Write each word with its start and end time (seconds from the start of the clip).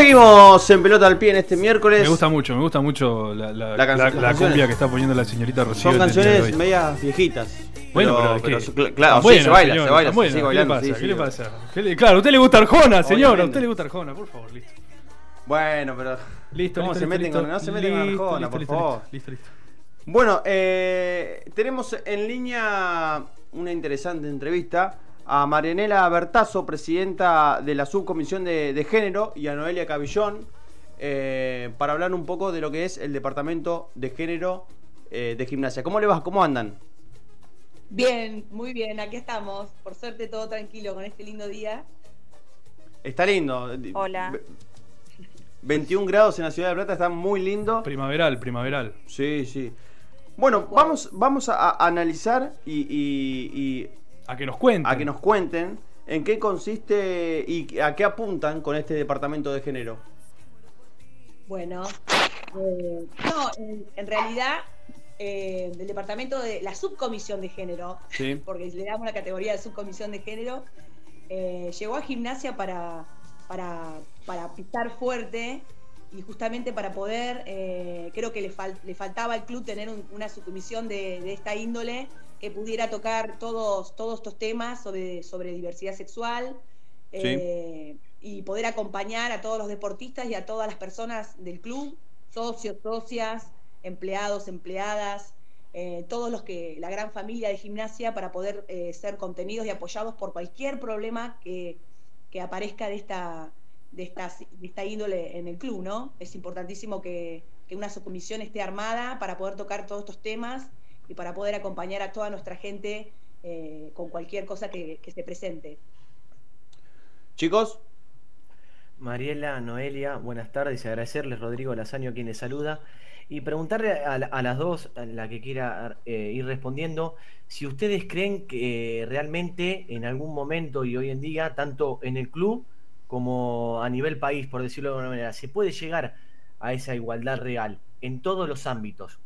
Seguimos 0.00 0.68
en 0.70 0.82
pelota 0.82 1.06
al 1.06 1.16
pie 1.16 1.30
en 1.30 1.36
este 1.36 1.56
miércoles. 1.56 2.02
Me 2.02 2.08
gusta 2.08 2.28
mucho, 2.28 2.54
me 2.54 2.60
gusta 2.60 2.80
mucho 2.82 3.32
la, 3.34 3.50
la, 3.50 3.76
La 3.78 3.86
canción- 3.86 4.20
la- 4.20 4.34
cumbia 4.34 4.66
que 4.66 4.74
está 4.74 4.88
poniendo 4.88 5.14
la 5.14 5.24
señorita 5.24 5.64
Rocío. 5.64 5.90
Son 5.90 5.98
canciones 5.98 6.54
medias 6.54 7.00
viejitas. 7.00 7.48
Bueno, 7.94 8.36
pero, 8.42 8.58
claro, 8.94 9.22
sí, 9.22 9.38
se 9.40 9.48
baila, 9.48 9.72
señor, 9.72 9.88
se 9.88 9.92
baila, 9.94 10.12
se 10.12 10.30
sigue 10.30 10.42
bailando. 10.42 10.80
¿Qué 10.80 10.86
le 10.86 10.92
pasa? 10.92 10.94
sí, 10.94 11.00
¿Qué 11.00 11.06
le 11.06 11.14
pasa? 11.16 11.50
¿Qué 11.72 11.82
le- 11.82 11.96
Claro, 11.96 12.16
a 12.16 12.18
usted 12.18 12.30
le 12.30 12.36
gusta 12.38 12.58
Arjona, 12.58 13.02
señor. 13.02 13.40
A 13.40 13.44
usted 13.46 13.60
le 13.62 13.66
gusta 13.68 13.82
Arjona, 13.84 14.14
por 14.14 14.26
favor, 14.26 14.52
listo. 14.52 14.72
Bueno, 15.46 15.94
pero. 15.96 16.16
Listo, 16.52 16.80
¿Cómo 16.82 16.92
listo, 16.92 16.98
se 17.00 17.06
listo, 17.06 17.08
meten 17.08 17.22
listo. 17.22 17.40
con, 17.40 17.50
no 17.50 17.58
se 17.60 17.72
meten 17.72 17.92
con 18.18 18.24
Arjona, 18.34 18.50
por 18.50 18.66
favor. 18.66 19.00
Listo, 19.10 19.30
listo. 19.30 19.46
Bueno, 20.04 20.42
eh, 20.44 21.42
tenemos 21.54 21.96
en 22.04 22.28
línea 22.28 23.22
una 23.52 23.72
interesante 23.72 24.28
entrevista 24.28 24.98
a 25.26 25.46
Marianela 25.46 26.08
Bertazo, 26.08 26.64
presidenta 26.66 27.60
de 27.64 27.74
la 27.74 27.86
subcomisión 27.86 28.44
de, 28.44 28.72
de 28.72 28.84
género, 28.84 29.32
y 29.34 29.48
a 29.48 29.54
Noelia 29.54 29.86
Cabillón, 29.86 30.46
eh, 30.98 31.70
para 31.78 31.92
hablar 31.94 32.14
un 32.14 32.24
poco 32.24 32.52
de 32.52 32.60
lo 32.60 32.70
que 32.70 32.84
es 32.84 32.96
el 32.98 33.12
departamento 33.12 33.90
de 33.94 34.10
género 34.10 34.66
eh, 35.10 35.34
de 35.36 35.46
gimnasia. 35.46 35.82
¿Cómo 35.82 36.00
le 36.00 36.06
vas? 36.06 36.20
¿Cómo 36.22 36.42
andan? 36.42 36.78
Bien, 37.90 38.44
muy 38.50 38.72
bien, 38.72 38.98
aquí 39.00 39.16
estamos. 39.16 39.70
Por 39.82 39.94
suerte 39.94 40.26
todo 40.26 40.48
tranquilo 40.48 40.94
con 40.94 41.04
este 41.04 41.22
lindo 41.24 41.46
día. 41.48 41.84
Está 43.04 43.24
lindo. 43.26 43.70
Hola. 43.94 44.30
Ve- 44.32 44.42
21 45.62 46.06
grados 46.06 46.38
en 46.38 46.44
la 46.44 46.50
ciudad 46.50 46.68
de 46.70 46.74
Plata, 46.76 46.92
está 46.94 47.08
muy 47.08 47.40
lindo. 47.40 47.82
Primaveral, 47.82 48.38
primaveral. 48.38 48.94
Sí, 49.06 49.44
sí. 49.46 49.72
Bueno, 50.36 50.66
vamos, 50.70 51.08
vamos 51.12 51.48
a, 51.48 51.70
a 51.70 51.86
analizar 51.86 52.54
y, 52.64 52.80
y- 52.88 53.50
y 53.54 53.90
A 54.28 54.36
que 54.36 54.46
nos 54.46 54.56
cuenten. 54.56 54.86
a 54.92 54.96
que 54.98 55.04
nos 55.04 55.18
cuenten 55.20 55.78
en 56.06 56.24
qué 56.24 56.38
consiste 56.38 57.44
y 57.46 57.78
a 57.80 57.94
qué 57.94 58.04
apuntan 58.04 58.60
con 58.60 58.76
este 58.76 58.94
departamento 58.94 59.52
de 59.52 59.60
género. 59.60 59.98
Bueno, 61.48 61.82
eh, 62.58 63.06
no, 63.24 63.50
en, 63.58 63.86
en 63.94 64.06
realidad 64.06 64.58
eh, 65.18 65.72
del 65.76 65.86
departamento 65.86 66.40
de 66.40 66.60
la 66.62 66.74
subcomisión 66.74 67.40
de 67.40 67.48
género, 67.48 67.98
Sí. 68.08 68.34
porque 68.44 68.66
le 68.70 68.84
damos 68.84 69.06
la 69.06 69.12
categoría 69.12 69.52
de 69.52 69.58
subcomisión 69.58 70.10
de 70.10 70.18
género, 70.20 70.64
eh, 71.28 71.70
llegó 71.78 71.96
a 71.96 72.02
gimnasia 72.02 72.56
para, 72.56 73.04
para, 73.48 73.94
para 74.26 74.52
pisar 74.54 74.90
fuerte 74.90 75.62
y 76.16 76.22
justamente 76.22 76.72
para 76.72 76.92
poder, 76.92 77.42
eh, 77.46 78.10
creo 78.14 78.32
que 78.32 78.40
le, 78.40 78.50
fal- 78.52 78.78
le 78.84 78.94
faltaba 78.94 79.34
al 79.34 79.44
club 79.44 79.64
tener 79.64 79.88
un- 79.88 80.04
una 80.12 80.28
subcomisión 80.28 80.88
de, 80.88 81.20
de 81.20 81.32
esta 81.32 81.54
índole 81.54 82.08
que 82.40 82.50
pudiera 82.50 82.90
tocar 82.90 83.38
todos, 83.38 83.96
todos 83.96 84.20
estos 84.20 84.38
temas 84.38 84.82
sobre, 84.82 85.22
sobre 85.22 85.52
diversidad 85.52 85.94
sexual 85.94 86.56
eh, 87.12 87.96
y 88.20 88.42
poder 88.42 88.66
acompañar 88.66 89.32
a 89.32 89.40
todos 89.40 89.58
los 89.58 89.68
deportistas 89.68 90.26
y 90.26 90.34
a 90.34 90.44
todas 90.44 90.66
las 90.66 90.76
personas 90.76 91.42
del 91.42 91.60
club, 91.60 91.96
socios, 92.32 92.76
socias, 92.82 93.48
empleados, 93.82 94.48
empleadas, 94.48 95.32
eh, 95.72 96.04
todos 96.08 96.30
los 96.30 96.42
que, 96.42 96.76
la 96.78 96.90
gran 96.90 97.12
familia 97.12 97.48
de 97.48 97.56
gimnasia 97.56 98.14
para 98.14 98.32
poder 98.32 98.64
eh, 98.68 98.92
ser 98.92 99.16
contenidos 99.16 99.66
y 99.66 99.70
apoyados 99.70 100.14
por 100.14 100.32
cualquier 100.32 100.80
problema 100.80 101.38
que, 101.42 101.78
que 102.30 102.40
aparezca 102.40 102.88
de 102.88 102.96
esta, 102.96 103.52
de, 103.92 104.02
esta, 104.02 104.32
de 104.50 104.66
esta 104.66 104.84
índole 104.84 105.38
en 105.38 105.48
el 105.48 105.58
club, 105.58 105.82
¿no? 105.82 106.12
Es 106.18 106.34
importantísimo 106.34 107.00
que, 107.00 107.42
que 107.68 107.76
una 107.76 107.90
subcomisión 107.90 108.42
esté 108.42 108.62
armada 108.62 109.18
para 109.18 109.36
poder 109.36 109.56
tocar 109.56 109.86
todos 109.86 110.00
estos 110.00 110.20
temas 110.20 110.68
y 111.08 111.14
para 111.14 111.34
poder 111.34 111.54
acompañar 111.54 112.02
a 112.02 112.12
toda 112.12 112.30
nuestra 112.30 112.56
gente 112.56 113.14
eh, 113.42 113.90
con 113.94 114.10
cualquier 114.10 114.44
cosa 114.46 114.70
que, 114.70 115.00
que 115.02 115.10
se 115.12 115.24
presente. 115.24 115.80
Chicos, 117.36 117.78
Mariela, 118.98 119.60
Noelia, 119.60 120.16
buenas 120.16 120.52
tardes 120.52 120.84
y 120.84 120.88
agradecerles 120.88 121.40
Rodrigo 121.40 121.74
Lazaño 121.74 122.14
quien 122.14 122.26
les 122.26 122.38
saluda 122.38 122.80
y 123.28 123.40
preguntarle 123.42 123.92
a, 124.04 124.18
la- 124.18 124.26
a 124.26 124.42
las 124.42 124.56
dos, 124.58 124.90
a 124.96 125.04
la 125.06 125.28
que 125.28 125.40
quiera 125.40 126.00
eh, 126.06 126.32
ir 126.34 126.46
respondiendo, 126.46 127.16
si 127.46 127.66
ustedes 127.66 128.04
creen 128.08 128.46
que 128.46 129.02
eh, 129.02 129.06
realmente 129.06 129.86
en 129.94 130.04
algún 130.04 130.34
momento 130.34 130.84
y 130.84 130.96
hoy 130.96 131.10
en 131.10 131.20
día, 131.20 131.54
tanto 131.54 131.98
en 132.02 132.16
el 132.16 132.30
club 132.30 132.66
como 133.06 133.82
a 133.82 133.90
nivel 133.90 134.18
país, 134.18 134.46
por 134.46 134.62
decirlo 134.62 134.90
de 134.90 134.94
alguna 134.96 135.10
manera, 135.10 135.32
se 135.32 135.48
puede 135.48 135.72
llegar 135.72 136.16
a 136.60 136.72
esa 136.72 136.94
igualdad 136.94 137.38
real 137.40 137.80
en 138.00 138.22
todos 138.22 138.48
los 138.48 138.66
ámbitos. 138.66 139.18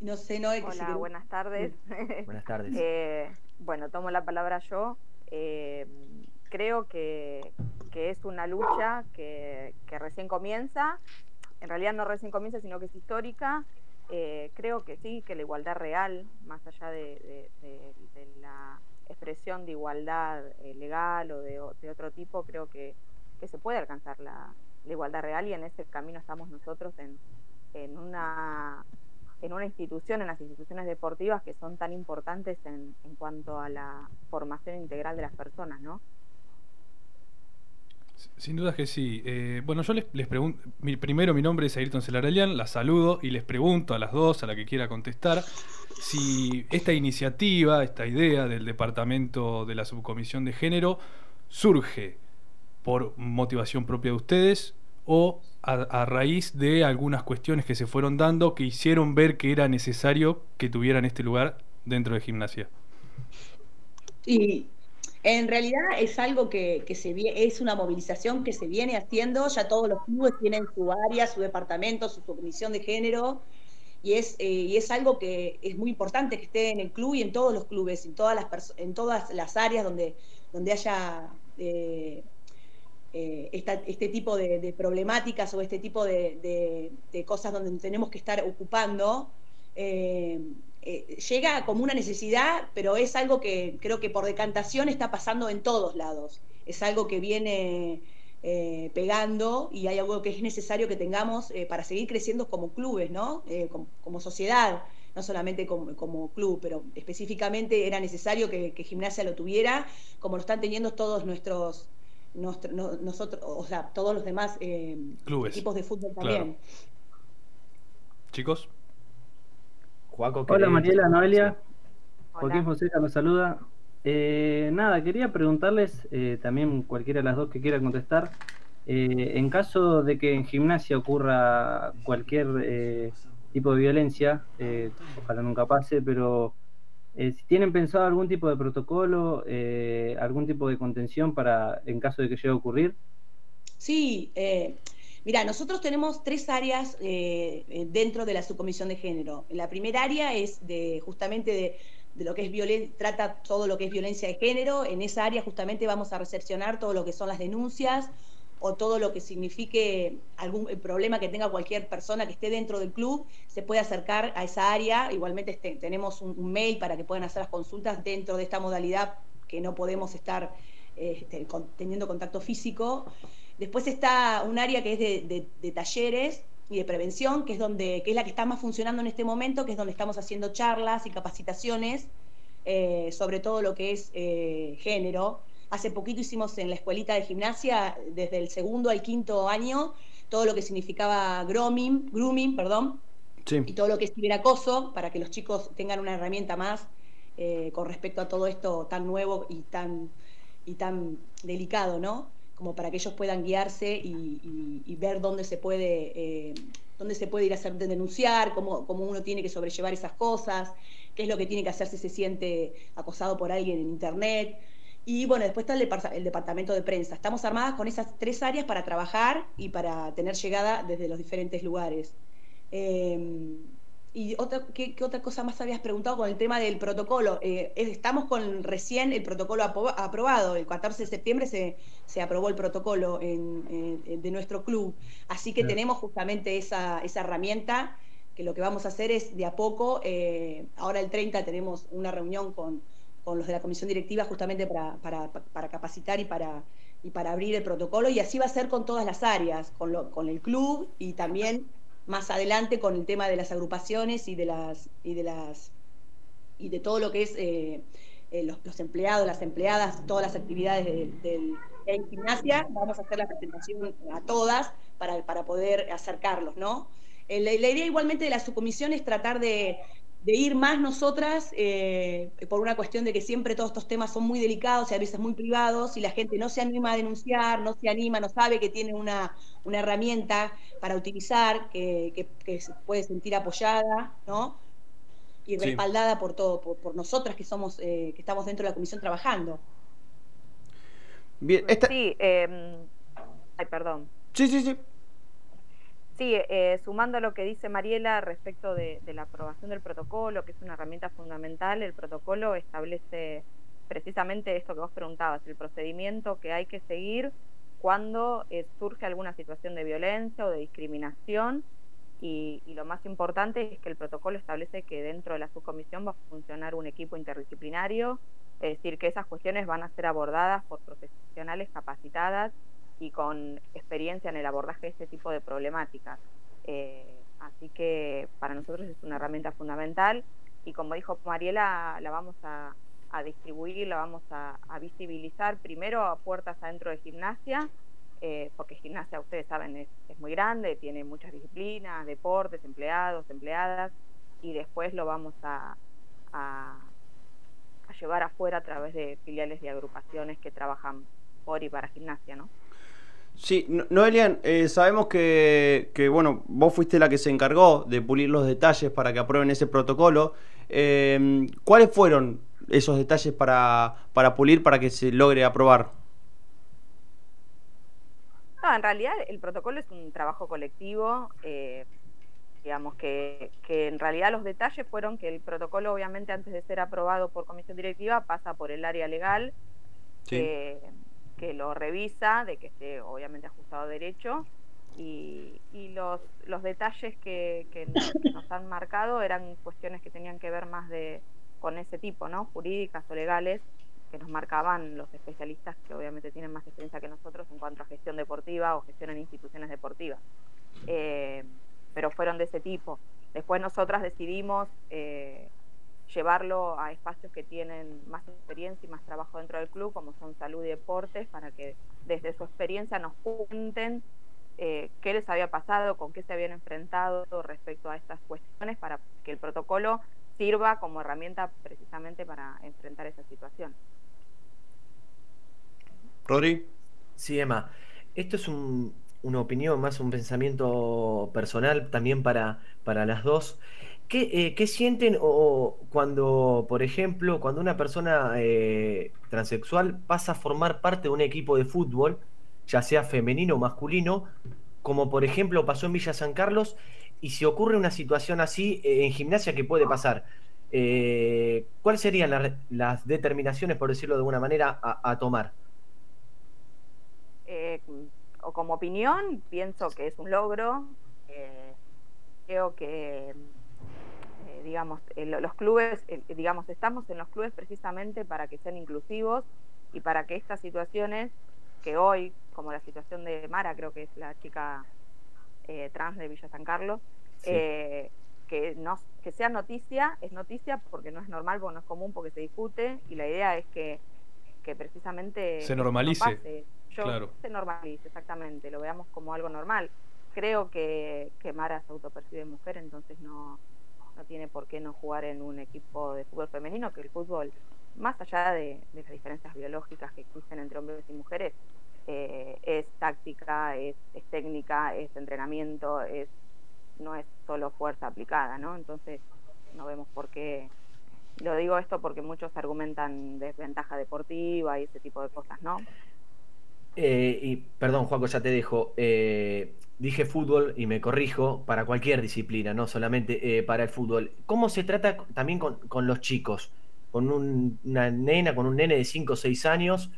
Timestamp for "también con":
525.34-526.06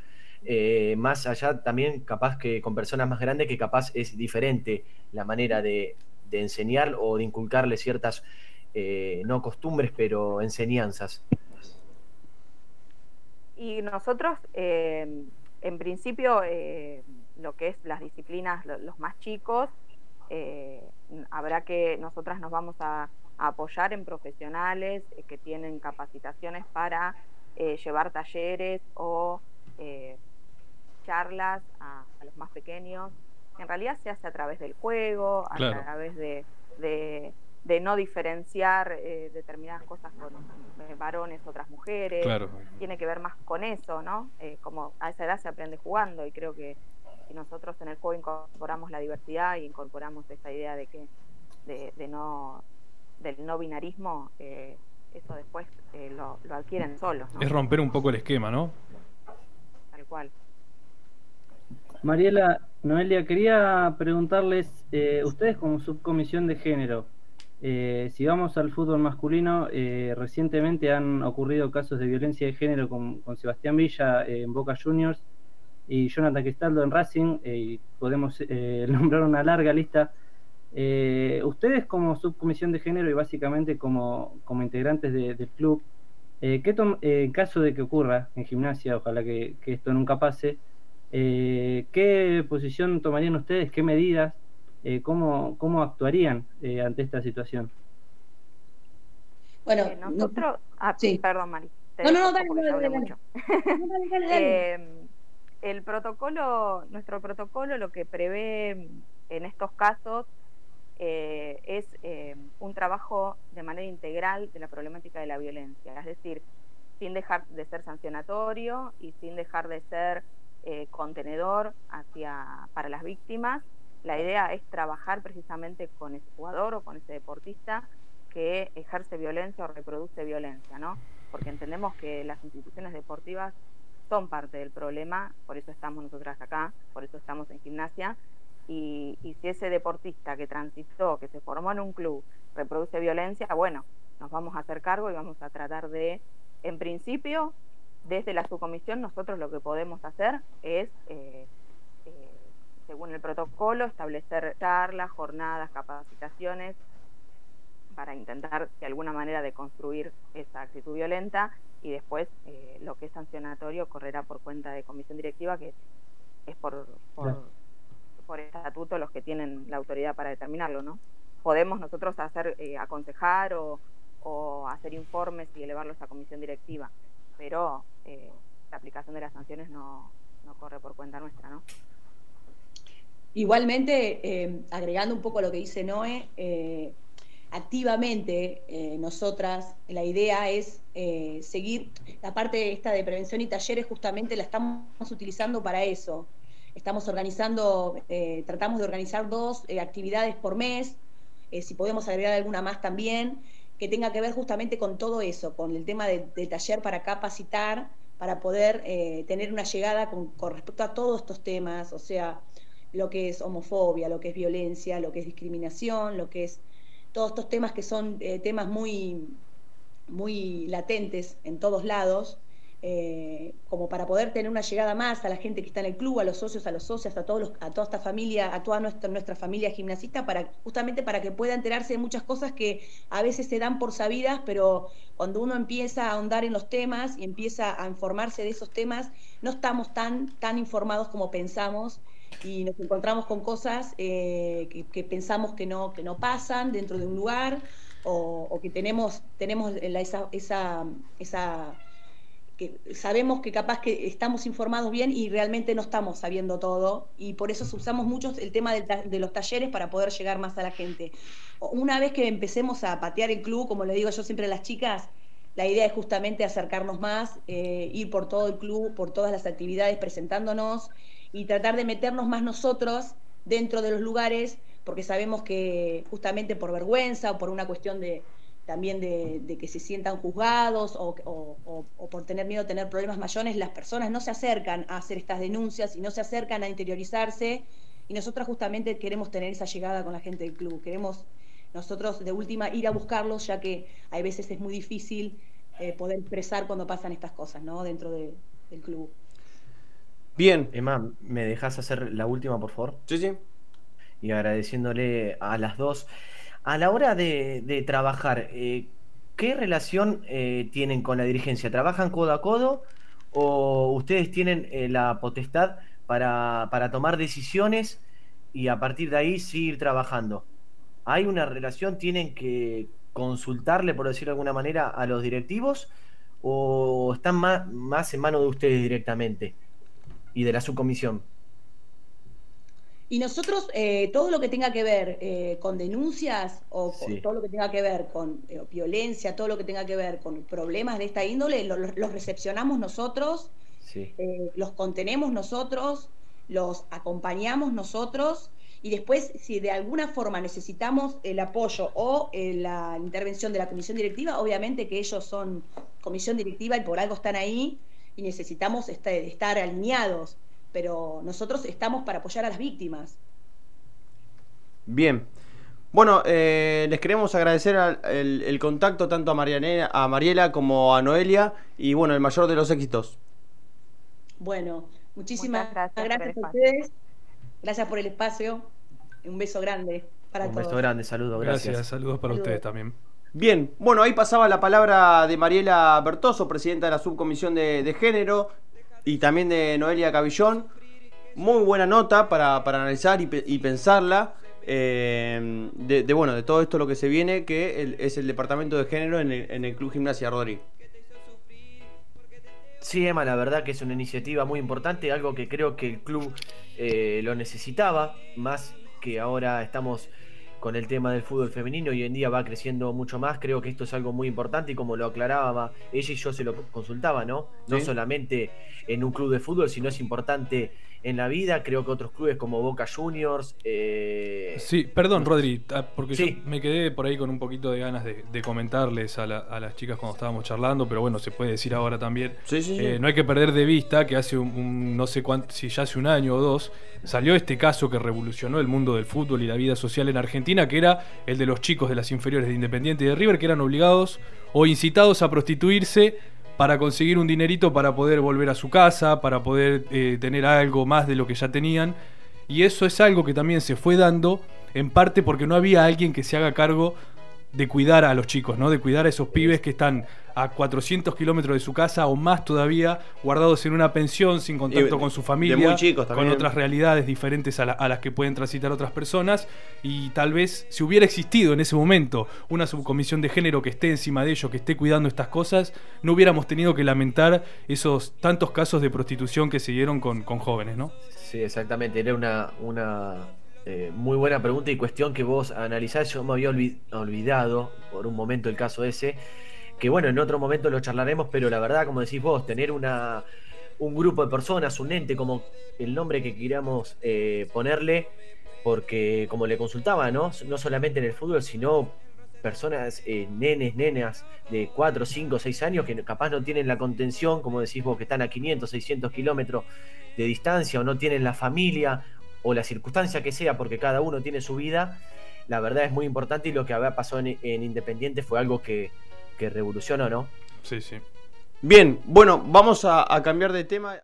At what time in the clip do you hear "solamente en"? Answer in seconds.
417.81-419.05, 500.57-501.05